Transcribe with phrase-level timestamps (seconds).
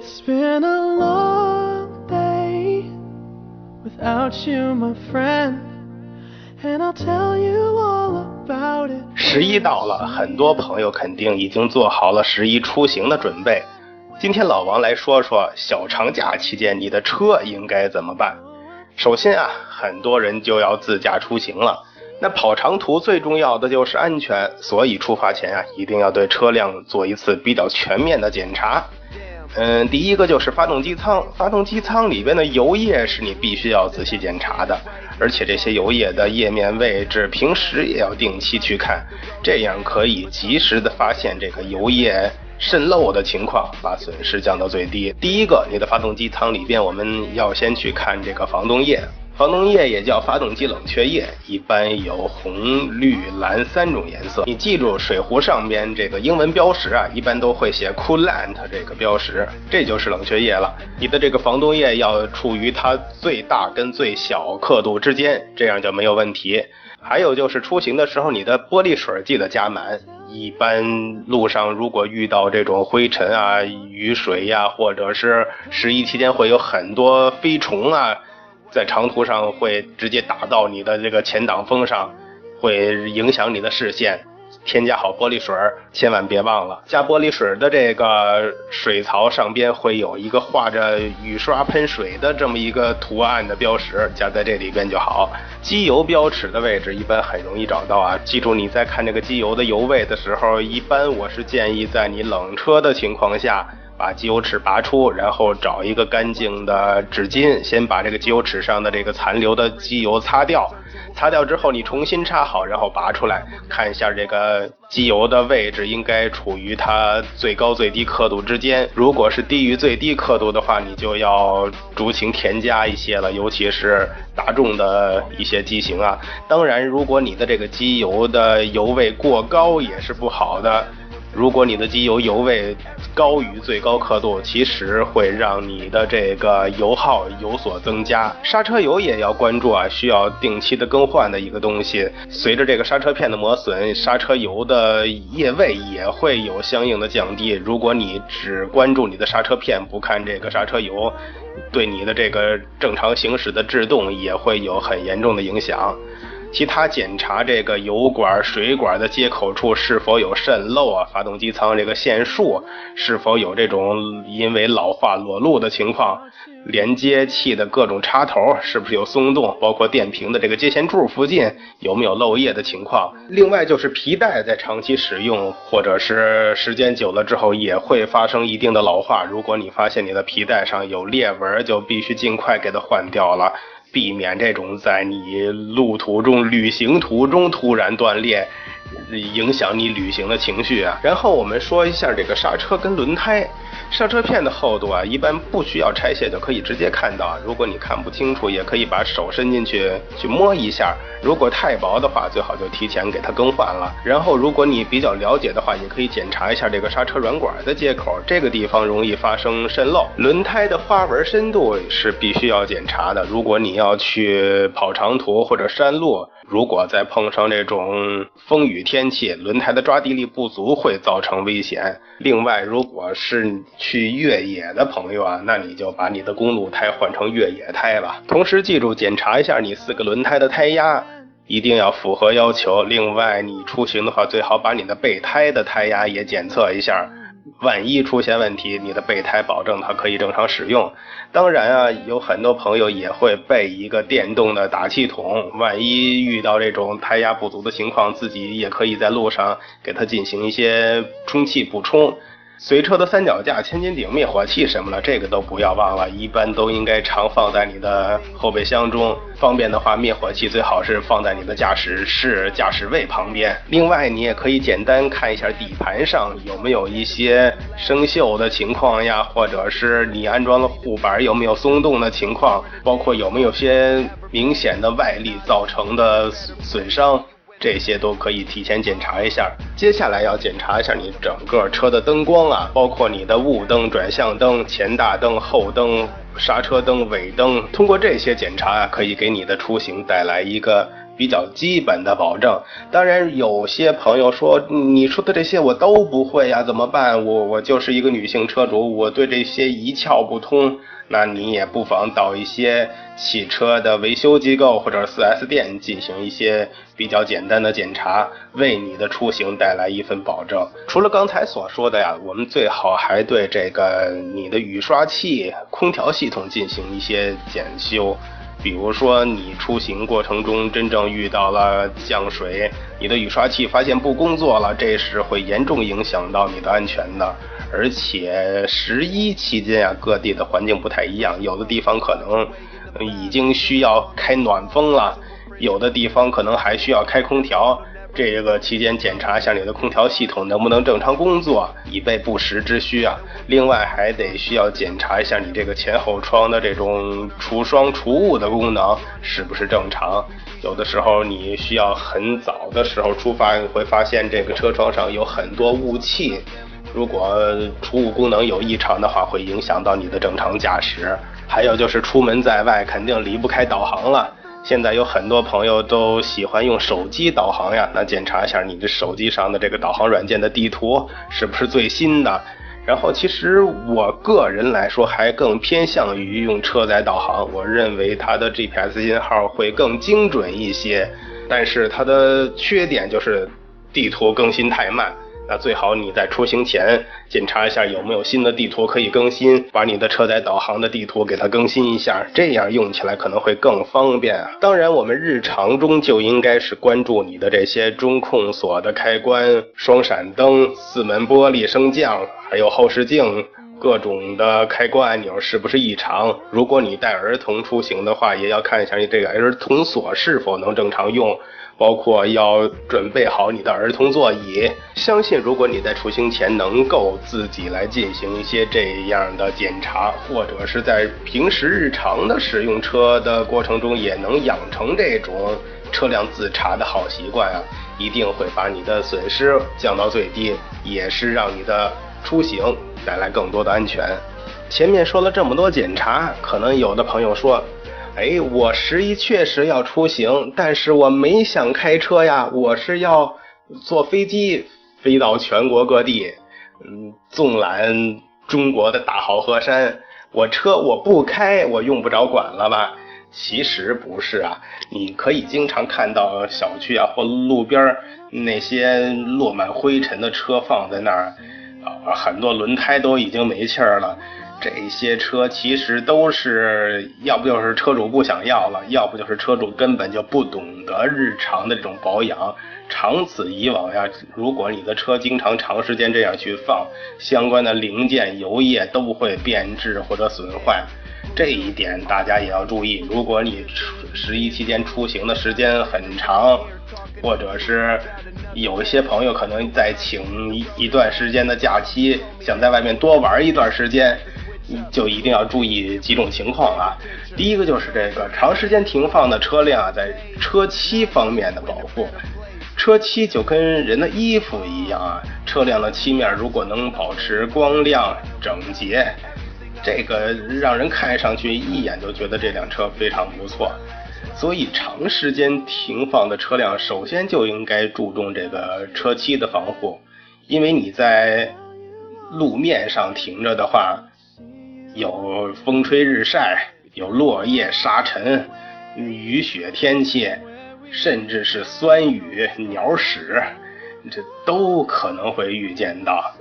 [0.00, 2.84] It's been a long day
[3.82, 5.58] without you, my friend,
[6.62, 9.02] and I'll tell you all about it.
[9.16, 13.60] 十一到了，很多朋友肯定已经做好了十一出行的准备。
[14.20, 18.36] 今天老王来说说小长假期间你的车应该怎么办。
[18.94, 21.76] 首先啊，很多人就要自驾出行了。
[22.20, 28.84] 那跑长途最重要的就是安全，所以出发前啊，一定要对车辆做一次比较全面的检查。
[29.60, 34.78] 嗯，第一个就是发动机舱，发动机舱里边的油液是你必须要仔细检查的，
[35.18, 39.04] 而且这些油液的液面位置，平时也要定期去看，
[39.42, 45.12] 这样可以及时的发现这个油液渗漏的情况，把损失降到最低。
[45.20, 49.02] 第一个，你的发动机舱里边，我们要先去看这个防冻液。
[49.38, 54.42] 防冻液也叫发动机冷却液，一般有红、绿、蓝三种颜色。
[54.44, 60.74] 你记住，水壶上边这个英文标识啊，一般都会写 coolant 这个标识，这就是冷却液了。
[60.98, 66.60] 你的这个防冻液要处于它最大跟最小刻度之间，这样就没有问题。
[67.00, 70.00] 还有就是出行的时候，你的玻璃水记得加满。
[70.28, 70.84] 一般
[71.28, 78.18] 路上如果遇到这种灰尘啊、雨水呀，或者是十一期间会有很多飞虫啊。
[78.70, 82.10] 在长途上会直接打到你的这个前挡风上，
[82.60, 84.18] 会影响你的视线。
[84.64, 85.54] 添加好玻璃水，
[85.92, 95.30] 千万别忘了加玻璃水的这个水槽上边会有一个画着雨刷喷水的这么一个图案的标识，加在这里边就好。
[95.62, 103.66] 机油标尺的位置一般很容易找到啊，记住你在看这个机油的油位的时候，一般我是建议在你冷车的情况下。
[103.98, 110.72] 把机油尺拔出，然后找一个干净的纸巾，先把这个机油尺上的这个残留的机油擦掉。
[111.14, 118.88] 擦掉之后，你重新插好，然后拔出来，看一下这个机油的位置应该处于它最高最低刻度之间。
[118.94, 126.16] 如果是低于最低刻度的话，你就要酌情添加一些了，尤其是大众的一些机型啊。
[126.48, 130.86] 当然，如果你的这个机油的油位过高，也是不好的。
[131.32, 132.74] 如果你的机油油位
[133.14, 138.34] 高于最高刻度，其实会让你的这个油耗有所增加。
[138.42, 142.08] 刹车油也要关注啊，需要定期的更换的一个东西。
[142.28, 147.50] 随着这个刹车片的磨损，刹车油的液位也会有相应的降低。
[147.50, 151.12] 如果你只关注你的刹车片，不看这个刹车油，
[151.70, 155.94] 对你的这个正常行驶的制动也会有很严重的影响。
[156.50, 161.06] 其他检查这个油管、水管的接口处是否有渗漏啊？
[161.12, 162.62] 发动机舱这个线束
[162.96, 166.20] 是否有这种因为老化裸露的情况？
[166.64, 169.56] 连接器的各种插头是不是有松动？
[169.60, 171.48] 包括电瓶的这个接线柱附近
[171.78, 173.12] 有没有漏液的情况？
[173.28, 179.24] 另外就是皮带在长期使用或者是时间久了之后也会发生一定的老化。
[179.30, 183.52] 如果你发现你的皮带上有裂纹，就必须尽快给它换掉了。
[183.90, 188.46] 避免这种在你路途中、旅行途中突然断裂，
[189.10, 190.98] 影响你旅行的情绪啊。
[191.02, 193.48] 然后我们说一下这个刹车跟轮胎。
[193.90, 197.36] 刹车片的厚度啊，一般不需要拆卸就可以直接看到。
[197.44, 200.94] 如果你看不清楚，也可以把手伸进去去摸一下。
[201.20, 203.92] 如果太薄的话，最好就提前给它更换了。
[204.04, 210.06] 然后，如果你比较了解的话，也可以检查一下这个刹车软管的接口，这个地方容易发生渗漏。
[210.16, 213.24] 轮胎的花纹深度是必须要检查的。
[213.24, 216.28] 如果你要去跑长途或者山路。
[216.48, 222.00] 如果再碰上这种风雨天气，轮胎的抓地力不足会造成危险。
[222.18, 228.22] 另外，如果是去越野的朋友啊，那你就把你的公路胎换成越野胎吧。
[228.26, 231.04] 同时记住检查一下你四个轮胎的胎压，
[231.46, 232.82] 一定要符合要求。
[232.82, 237.06] 另外，你出行的话，最好把你的备胎的胎压也检测一下。
[237.60, 240.92] 万一出现问题，你的备胎保证它可以正常使用。
[241.32, 252.16] 当然啊，有很多朋友也会备一个电动的打气筒，万一遇到这种胎压不足的情况，自己也可以在路上给它进行一些充气补充。
[252.60, 259.16] 随车的三脚架、千斤顶、灭火器什么的，这个都不要忘了，一般都应该常放在你的后备箱中。
[259.36, 263.56] 方便的话，灭火器最好是放在你的驾驶室、驾驶位旁边。
[263.68, 276.28] 另外，你也可以简单看一下底盘上有没有一些生锈的情况呀，或者是你安装的护板有没有松动的情况，包括有没有些明显的外力造成的
[276.60, 277.24] 损伤。
[277.60, 279.50] 这些都可以提前检查一下。
[279.76, 287.62] 接下来要检查一下你整个车的灯光啊，包括你的雾灯、转向灯、前大灯、后灯、刹车灯、尾灯。
[287.72, 292.60] 通过这些检查啊，可以给你的出行带来一个比较基本的保证。
[292.92, 297.24] 当然，有些朋友说，你说的这些我都不会呀，怎么办？
[297.24, 300.78] 我我就是一个女性车主，我对这些一窍不通。
[301.10, 310.66] 那你也不妨到一些汽车的维修机构或者 4S 店进行一些比较简单的检查，为你的出行带来一份保证。
[310.88, 318.16] 除了刚才所说的呀，我们最好还对这个你的雨刷器、空调系统进行一些检修。
[318.60, 322.68] 比如说，你出行过程中真正遇到了降水，
[322.98, 327.34] 你的雨刷器发现不工作了，这时会严重影响到你的安全的。
[327.72, 335.16] 而且十一期间啊，各地的环境不太一样，有的地方可能已经需要开暖风了，
[335.58, 337.80] 有的地方可能还需要开空调。
[338.14, 343.14] 这个期间检查一下你的空调系统能不能正常工作，以备不时之需啊。
[343.46, 350.24] 另外还得需要检查一下你这个前后窗的这种除霜除雾的功能是不是正常。
[350.62, 356.40] 有的时候你需要很早的时候出发，会发现这个车窗上有很多雾气，
[356.92, 357.38] 如果
[357.82, 361.16] 除雾功能有异常的话，会影响到你的正常驾驶。
[361.46, 364.34] 还有就是出门在外，肯定离不开导航了。
[364.68, 372.38] 现在有很多朋友都喜欢用手机导航呀，那检查一下你的手机上的这个导航软件的地图是不是最新的。
[372.84, 381.08] 然后，其实我个人来说还更偏向于用车载导航，我认为它的 GPS 信号会更精准一些，
[381.48, 383.48] 但是它的缺点就是
[383.90, 385.10] 地图更新太慢。
[385.48, 394.50] 那最好你在出行前检查一下有没有新的地图可以更新，把你的车载导航的地图给它更新一下，这样用起来可能会更方便啊。
[394.60, 403.46] 当然，我们日常中就应该是关注你的这些中控锁的开关、双闪灯、四门玻璃升降，还有后视镜
[403.80, 406.36] 各种的开关按钮是不是异常。
[406.50, 411.38] 如果你带儿童出行的话，也要看一下你这个儿童锁是否能正常用。
[411.78, 425.56] 包括要准备好你的儿童座椅，相信如果你在出行前能够自己来进行一些这样的检查，或者是在平时日常的使用车的过程中也能养成这种
[425.92, 427.62] 车辆自查的好习惯啊，
[427.96, 431.92] 一定会把你的损失降到最低，也是让你的
[432.24, 434.04] 出行带来更多的安全。
[434.68, 437.62] 前面说了这么多检查，可能有的朋友说。
[438.16, 443.32] 哎，我十一确实要出行，但是我没想开车呀，我是要
[443.84, 444.66] 坐飞机
[445.00, 446.26] 飞到全国各地，
[446.84, 448.18] 嗯，纵览
[448.48, 450.00] 中国的大好河山。
[450.32, 452.96] 我车我不开，我用不着管了吧？
[453.30, 454.58] 其实不是啊，
[454.90, 457.96] 你可以经常看到小区啊或路边
[458.32, 461.32] 那些落满灰尘的车放在那儿，
[461.84, 464.16] 啊，很多轮胎都已经没气儿了。
[464.60, 472.52] 这些车其实都是，要不就是车主不想要了，要不就是车主根本就不懂得日常的这种保养。
[472.88, 474.04] 长此以往呀，
[474.34, 476.84] 如果你的车经常长时间这样去放，
[477.20, 480.84] 相关的零件、油液都会变质或者损坏。
[481.36, 483.06] 这一点大家也要注意。
[483.08, 483.64] 如果你
[484.12, 486.58] 十一期间出行的时间很长，
[487.22, 488.00] 或者是
[488.54, 490.22] 有一些朋友可能在请
[490.76, 494.18] 一段时间的假期，想在外面多玩一段时间。
[494.92, 496.92] 就一定要注意几种情况啊。
[497.34, 502.06] 第一个就是这个长时间停放的车辆啊在车漆方面的保护。
[502.76, 509.10] 车漆就跟人的衣服一样啊，车辆的漆面如果能保持光亮整洁，
[509.82, 513.72] 这个让人看上去一眼就觉得这辆车非常不错。
[514.38, 519.98] 所以长时间停放的车辆，首先就应该注重这个车漆的防护，
[520.46, 521.52] 因为你在
[522.30, 524.00] 路面上停着的话。
[524.94, 528.48] 有风吹日晒，有落叶沙尘、
[528.96, 530.28] 雨雪天气，
[530.90, 533.40] 甚至是酸雨、鸟屎，
[534.10, 536.32] 这都可能会遇见到。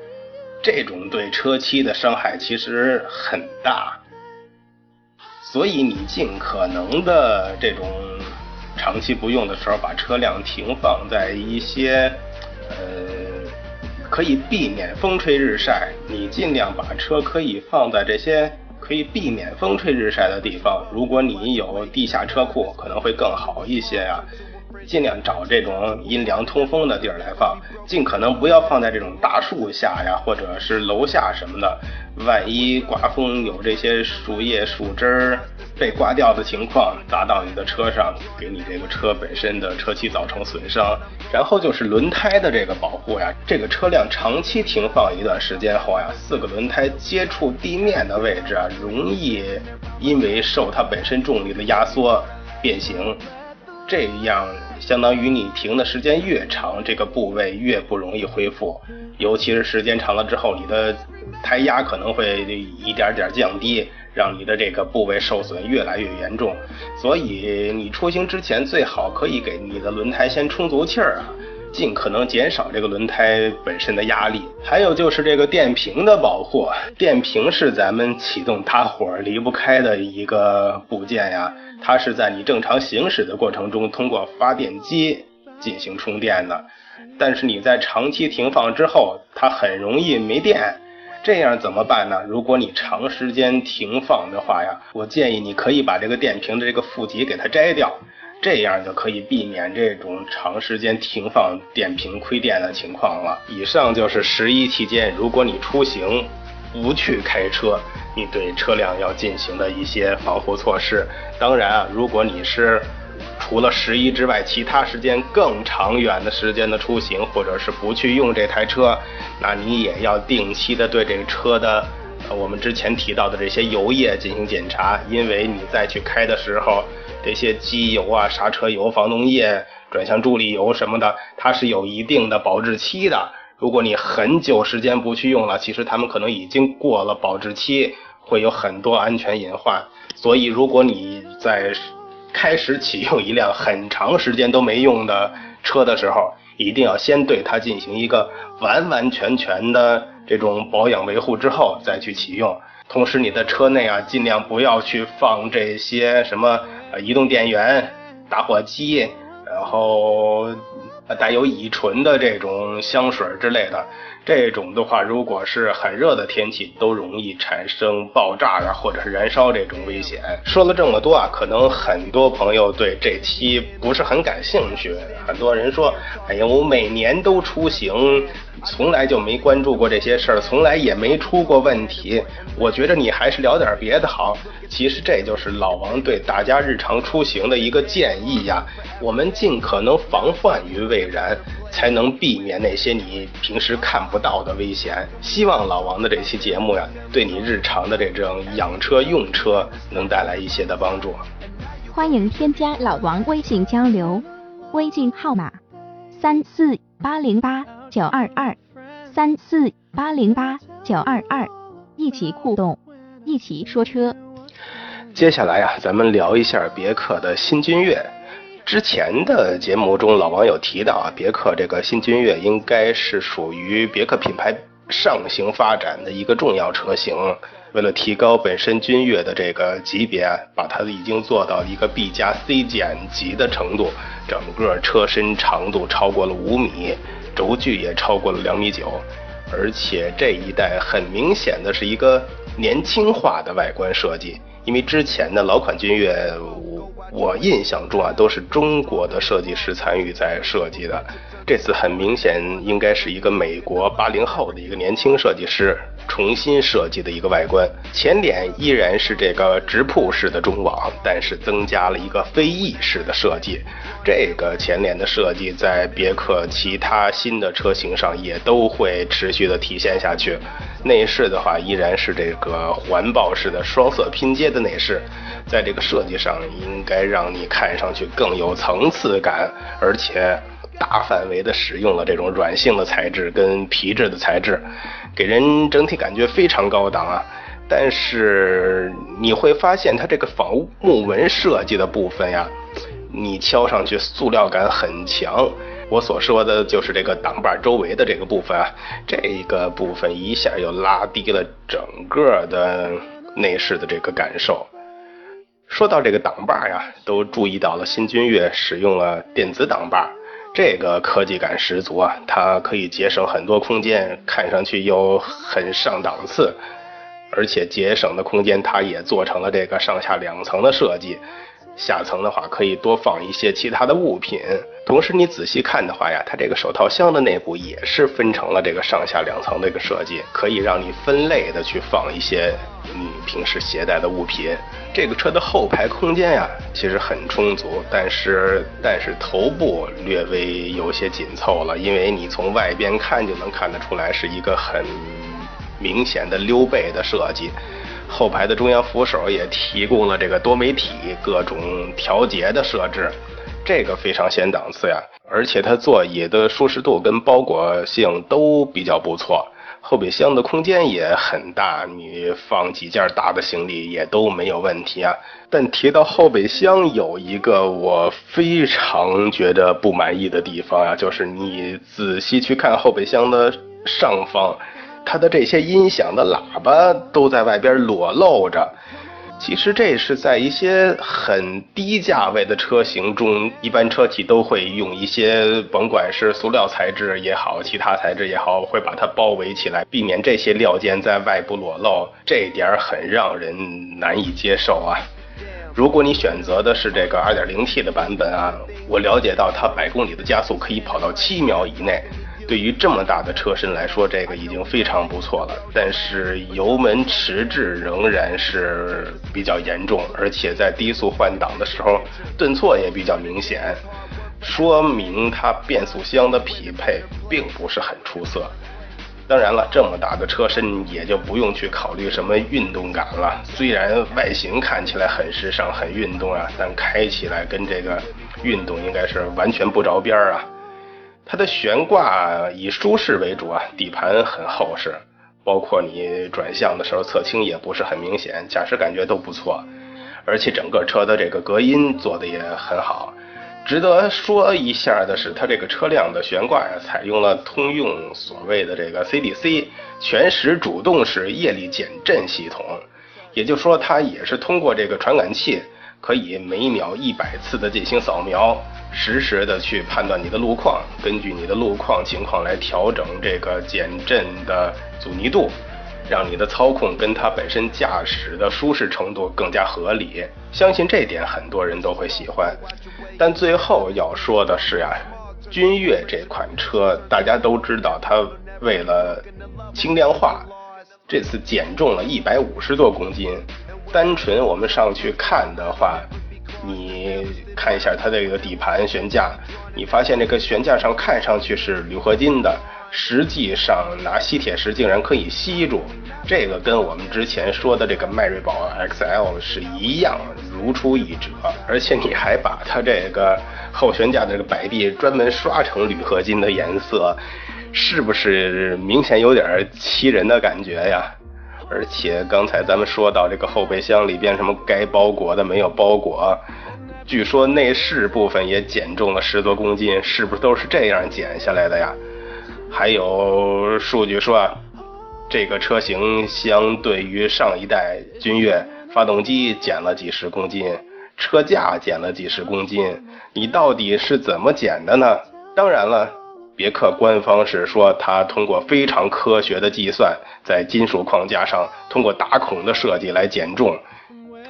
[0.63, 3.96] 这种对车漆的伤害其实很大，
[5.49, 7.87] 所以你尽可能的这种
[8.75, 12.11] 长期不用的时候，把车辆停放在一些
[12.69, 13.49] 呃
[14.09, 20.85] 可以避免风吹日晒，你尽量把车可以放在这些可以避免风吹日晒的地方。
[20.91, 24.21] 如果你有地下车库，可能会更好一些呀。
[24.85, 31.79] 尽量找这种阴凉通风的地儿来放，尽可能不要放在这种大树下呀，或者是楼下什么的。
[32.25, 35.39] 万一刮风有这些树叶、树枝儿
[35.77, 40.99] 被刮掉的情况，砸到你的车上，给你这个车本身的车漆造成损伤。
[41.31, 49.43] 然后就是轮胎的这个保护呀，这个车辆长期停放一段时间后呀，四个轮胎接触地面的位置啊，容易
[49.99, 52.23] 因为受它本身重力的压缩
[52.61, 53.15] 变形。
[53.87, 54.45] 这样
[54.81, 58.79] 相当于你停的时间越长，这个部位越不容易恢复，
[59.17, 60.93] 尤其是时间长了之后，你的
[61.41, 62.41] 胎压可能会
[62.83, 66.53] 一点点降低，让你的这个部位受损越来越严重。
[67.01, 71.31] 所以你出行之前最好可以给你的轮胎先充足气儿啊。
[71.71, 76.67] 尽可能减少这个轮胎本身的压力，还有就是这个电瓶的保护。
[76.97, 85.23] 电瓶是咱们启动打火离不开的一个部件呀，它是在你正常行驶的过程中通过发电机
[85.59, 86.65] 进行充电的。
[87.19, 90.73] 但是你在长期停放之后，它很容易没电，
[91.23, 92.23] 这样怎么办呢？
[92.27, 97.91] 如果你长时间停放的话呀，我建议你可以把这个电瓶的这个负极给它摘掉。
[98.39, 103.41] 这样就可以避免这种长时间停放电瓶亏电的情况了。
[103.49, 106.23] 以上就是十一期间，如果你出行
[106.71, 107.79] 不去开车，
[108.15, 111.05] 你对车辆要进行的一些防护措施。
[111.39, 112.79] 当然啊，如果你是
[113.39, 118.95] 除了十一之外，其他时间更长远的时间的出行，或者是不去用这台车，
[119.41, 121.83] 那你也要定期的对这个车的，
[122.29, 126.83] 我们之前提到的这些油液进行检查，因为你再去开的时候。
[127.27, 133.29] 这些机油啊、刹车油、防冻液、转向助力油什么的，它是有一定的保质期的。
[133.57, 139.83] 如果你很久时间不去用了，其实他们可能已经过了保质期，会有很多安全隐患。
[140.15, 141.73] 所以，如果你在
[142.31, 145.29] 开始启用一辆很长时间都没用的
[145.63, 148.29] 车的时候，一定要先对它进行一个
[148.61, 152.57] 完完全全的这种保养维护之后再去启用。
[152.89, 156.59] 同时，你的车内啊，尽量不要去放这些什么。
[157.01, 157.85] 移动电源、
[158.29, 159.07] 打火机，
[159.45, 160.47] 然后
[161.19, 163.85] 带有乙醇的这种香水之类的。
[164.25, 170.21] 这种的话，如果是很热的天气，都容易产生爆炸啊，或者是燃烧这种危险。
[170.45, 174.95] 说了这么多啊，可能很多朋友对这期不是很感兴趣。
[175.27, 175.93] 很多人说
[176.27, 178.25] ：“哎呀，我每年都出行，
[178.65, 182.21] 从来就没关注过这些事儿，从来也没出过问题。”
[182.57, 184.37] 我觉得你还是聊点别的好。
[184.67, 188.65] 其实这就是老王对大家日常出行的一个建议呀。
[189.01, 191.37] 我们尽可能防患于未然。
[191.69, 195.05] 才能避免那些你平时看不到的危险。
[195.21, 201.13] 希望老王的这期节目呀，对你日常的这种养车用车能带来一些的帮助。
[201.91, 204.23] 欢迎添加老王微信交流，
[204.71, 205.51] 微信号码
[206.19, 208.55] 三四八零八九二二
[209.13, 211.47] 三四八零八九二二，
[211.95, 212.77] 一起互动，
[213.23, 214.13] 一起说车。
[215.13, 217.97] 接下来呀，咱们聊一下别克的新君越。
[218.65, 224.53] 之前的节目中，老王有提到啊，别克这个新君越应该是属于别克品牌
[224.89, 227.15] 上行发展的一个重要车型。
[227.73, 233.91] 为了提高本身君越的这个级别，把它已经做到一个 B 加 C 减级的程度，
[234.27, 236.95] 整个车身长度超过了五米，
[237.35, 239.01] 轴距也超过了两米九，
[239.51, 242.21] 而且这一代很明显的是一个
[242.57, 246.31] 年轻化的外观设计，因为之前的老款君越。
[247.09, 251.01] 我印象中啊，都是中国的设计师参与在设计的。
[251.45, 257.69] 这次很明显应该是一个美国八零后的一个年轻设计师重新设计的一个外观。
[257.93, 263.61] 前脸依然是这个直瀑式的中网，但是增加了一个飞翼式的设计。
[264.03, 270.37] 这个前脸的设计在别克其他新的车型上也都会持续的体现下去。
[270.83, 275.01] 内饰的话依然是这个环抱式的双色拼接的内饰，
[275.45, 280.39] 在这个设计上应该让你看上去更有层次感，而且。
[280.79, 284.61] 大范围的使用了这种软性的材质跟皮质的材质，
[285.15, 287.23] 给人整体感觉非常高档啊。
[287.69, 292.47] 但是你会发现它这个仿木纹设计的部分呀，
[293.11, 295.49] 你敲上去塑料感很强。
[295.89, 298.69] 我所说的就是这个挡把周围的这个部分啊，
[299.05, 302.89] 这个部分一下又拉低了整个的
[303.35, 304.65] 内饰的这个感受。
[305.67, 310.09] 说到这个挡把呀，都注意到了新君越使用了电子挡把。
[310.57, 316.51] 这个科技感十足啊，它可以节省很多空间，看上去又很上档次，
[317.31, 321.15] 而且节省的空间它也做成了这个上下两层的设计。
[321.75, 324.39] 下层的话可以多放一些其他的物品，
[324.87, 332.55] 同时你仔细看的话呀，它这个手套箱的内部也是分成了这个上下两层的一个设计，可以让你分类的去放一些
[332.95, 334.55] 你平时携带的物品。
[334.93, 344.85] 这个车的后排空间呀其实很充足，但是但是头部略微有些紧凑了，因为你从外边看就能看得出来是一个很
[345.79, 347.51] 明显的溜背的设计。
[348.07, 353.11] 后排的中央扶手也提供了这个多媒体各种调节的设置，
[353.67, 354.97] 这个非常显档次呀。
[355.29, 359.45] 而且它座椅的舒适度跟包裹性都比较不错，
[359.81, 365.13] 后备箱的空间也很大，你放几件大的行李也都没有问题啊。
[365.49, 373.53] 但提到后备箱，有一个我非常觉得不满意的地方呀，就是你仔细去看后备箱的
[373.85, 374.55] 上方。
[375.05, 378.69] 它的这些音响的喇叭都在外边裸露着，
[379.39, 393.55] 其实这是在一些很低价位的车型中，一般车企都会用一些，甭管是塑料材质也好，其他材质也好，会把它包围起来，避免这些料件在外部裸露，这点很让人
[393.99, 394.97] 难以接受啊。
[395.73, 398.51] 如果你选择的是这个 2.0T 的版本啊，
[398.89, 402.03] 我了解到它百公里的加速可以跑到七秒以内。
[402.47, 405.53] 对于这么大的车身来说，这个已经非常不错了。
[405.73, 412.01] 但是油门迟滞仍然是比较严重，而且在低速换挡的时候
[412.37, 413.75] 顿挫也比较明显，
[414.41, 418.49] 说明它变速箱的匹配并不是很出色。
[419.27, 423.43] 当然了，这么大的车身也就不用去考虑什么运动感了。
[423.43, 428.01] 虽然外形看起来很时尚、很运动啊，但开起来跟这个
[428.41, 430.45] 运动应该是完全不着边儿啊。
[431.29, 434.95] 它的悬挂以舒适为主啊，底盘很厚实，
[435.43, 439.61] 包括你转向的时候侧倾也不是很明显，驾驶感觉都不错，
[440.25, 443.13] 而且整个车的这个隔音做的也很好。
[443.65, 449.65] 值得说一下的是，它这个车辆的悬挂呀，采用了通用所谓的这个 CDC
[449.99, 452.65] 全时主动式液力减震系统，
[453.33, 455.61] 也就是说，它也是通过这个传感器。
[455.99, 458.55] 可以每秒一百次的进行扫描，
[458.91, 465.49] 实时的去判断你的路况，根据你的路况情况来调整这个减震的阻尼度，
[466.09, 470.23] 让你的操控跟它本身驾驶的舒适程度更加合理。
[470.51, 472.55] 相信这点很多人都会喜欢。
[473.17, 474.97] 但最后要说的是呀，
[475.49, 478.25] 君越这款车大家都知道，它
[478.61, 479.23] 为了
[479.73, 480.43] 轻量化，
[481.07, 483.37] 这次减重了一百五十多公斤。
[483.91, 486.01] 单纯我们上去看的话，
[486.67, 487.25] 你
[487.55, 489.31] 看一下它这个底盘悬架，
[489.73, 492.59] 你发现这个悬架上看上去是铝合金的，
[492.91, 495.81] 实际上拿吸铁石竟然可以吸住，
[496.27, 500.19] 这个跟我们之前说的这个迈锐宝 XL 是一样，
[500.51, 501.29] 如出一辙。
[501.65, 503.39] 而且你还把它这个
[503.71, 507.15] 后悬架的这个摆臂专门刷成铝合金的颜色，
[507.71, 511.13] 是不是明显有点欺人的感觉呀？
[511.69, 516.37] 而且刚才咱们说到这个后备箱里边什么该包裹的没有包裹，
[517.05, 521.93] 据说内饰部分也减重了十多公斤，是不是都是这样减下来的呀？
[522.71, 524.53] 还有数据说啊，
[525.29, 530.65] 这个车型相对于上一代君越，发动机减了几十公斤，
[531.17, 533.01] 车架减了几十公斤，
[533.33, 535.17] 你到底是怎么减的呢？
[535.55, 536.09] 当然了。
[536.57, 543.77] 别克官方是说，它通过非常科学的计算，在金属框架上通过打孔的设计来减重。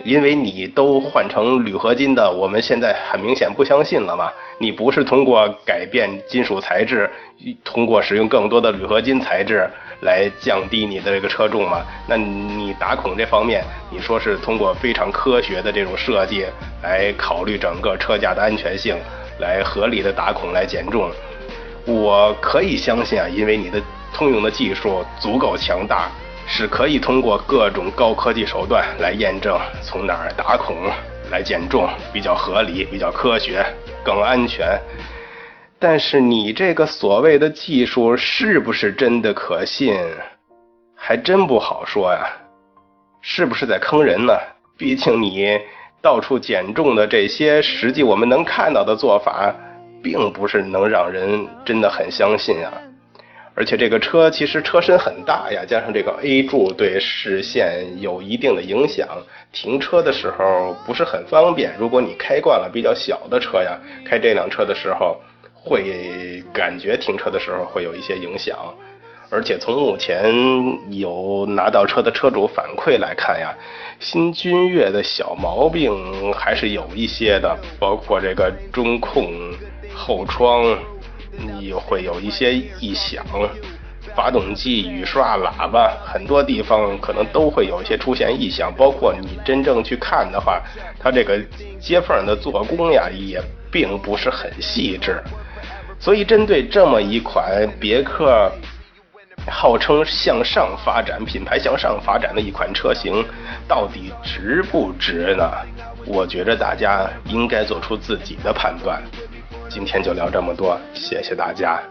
[0.05, 4.31] 因为你都换成铝合金的，我们现在很明显不相信了嘛。
[4.57, 7.09] 你不是通过改变金属材质，
[7.65, 9.69] 通过使用更多的铝合金材质
[10.01, 11.83] 来降低你的这个车重吗？
[12.07, 16.45] 那你打孔这方面，你说是通过非常科学的这种设计
[16.81, 18.95] 来考虑整个车架的安全性，
[19.39, 21.11] 来合理的打孔来减重。
[21.87, 23.81] 我可以相信啊，因为你的
[24.13, 26.09] 通用的技术足够强大，
[26.45, 30.75] 是可以通过各种高科技手段来验证从哪儿打孔
[31.31, 33.65] 来减重比较合理、比较科学、
[34.03, 34.77] 更安全。
[35.79, 39.95] 但是你这个所谓的技术是不是真的可信，
[40.93, 42.27] 还真不好说呀。
[43.21, 44.33] 是不是在坑人呢？
[44.77, 45.57] 毕竟你
[46.01, 49.55] 到处减重的这些，实际我们能看到的做法。
[50.01, 52.71] 并不是能让人真的很相信啊，
[53.55, 59.07] 而且这个车其实车身很大呀，加上这个 A 柱对视线有一定的影响，
[59.51, 61.73] 停车的时候不是很方便。
[61.79, 65.17] 如果你开惯了比较小的车呀，开这辆车的时候，
[65.53, 68.57] 会感觉停车的时候会有一些影响。
[69.29, 70.33] 而且从目前
[70.89, 73.53] 有拿到车的车主反馈来看呀，
[73.99, 79.29] 新君越的小毛病还是有一些的，包括这个中控
[79.97, 80.63] 后窗
[81.31, 83.25] 你会有一些异响，
[84.15, 90.61] 发动机雨刷喇叭很多地方可能都会有一些出现异响，包括你真正去看的话，
[90.99, 91.39] 它这个
[91.79, 95.21] 接缝的做工呀也并不是很细致，
[95.99, 98.51] 所以针对这么一款别克。
[99.49, 103.23] 号称向上发展、品牌向上发展的一款车型，
[103.65, 105.49] 到底值不值呢？
[106.05, 109.01] 我觉着大家应该做出自己的判断。
[109.69, 111.81] 今天就聊这么多，谢谢大家。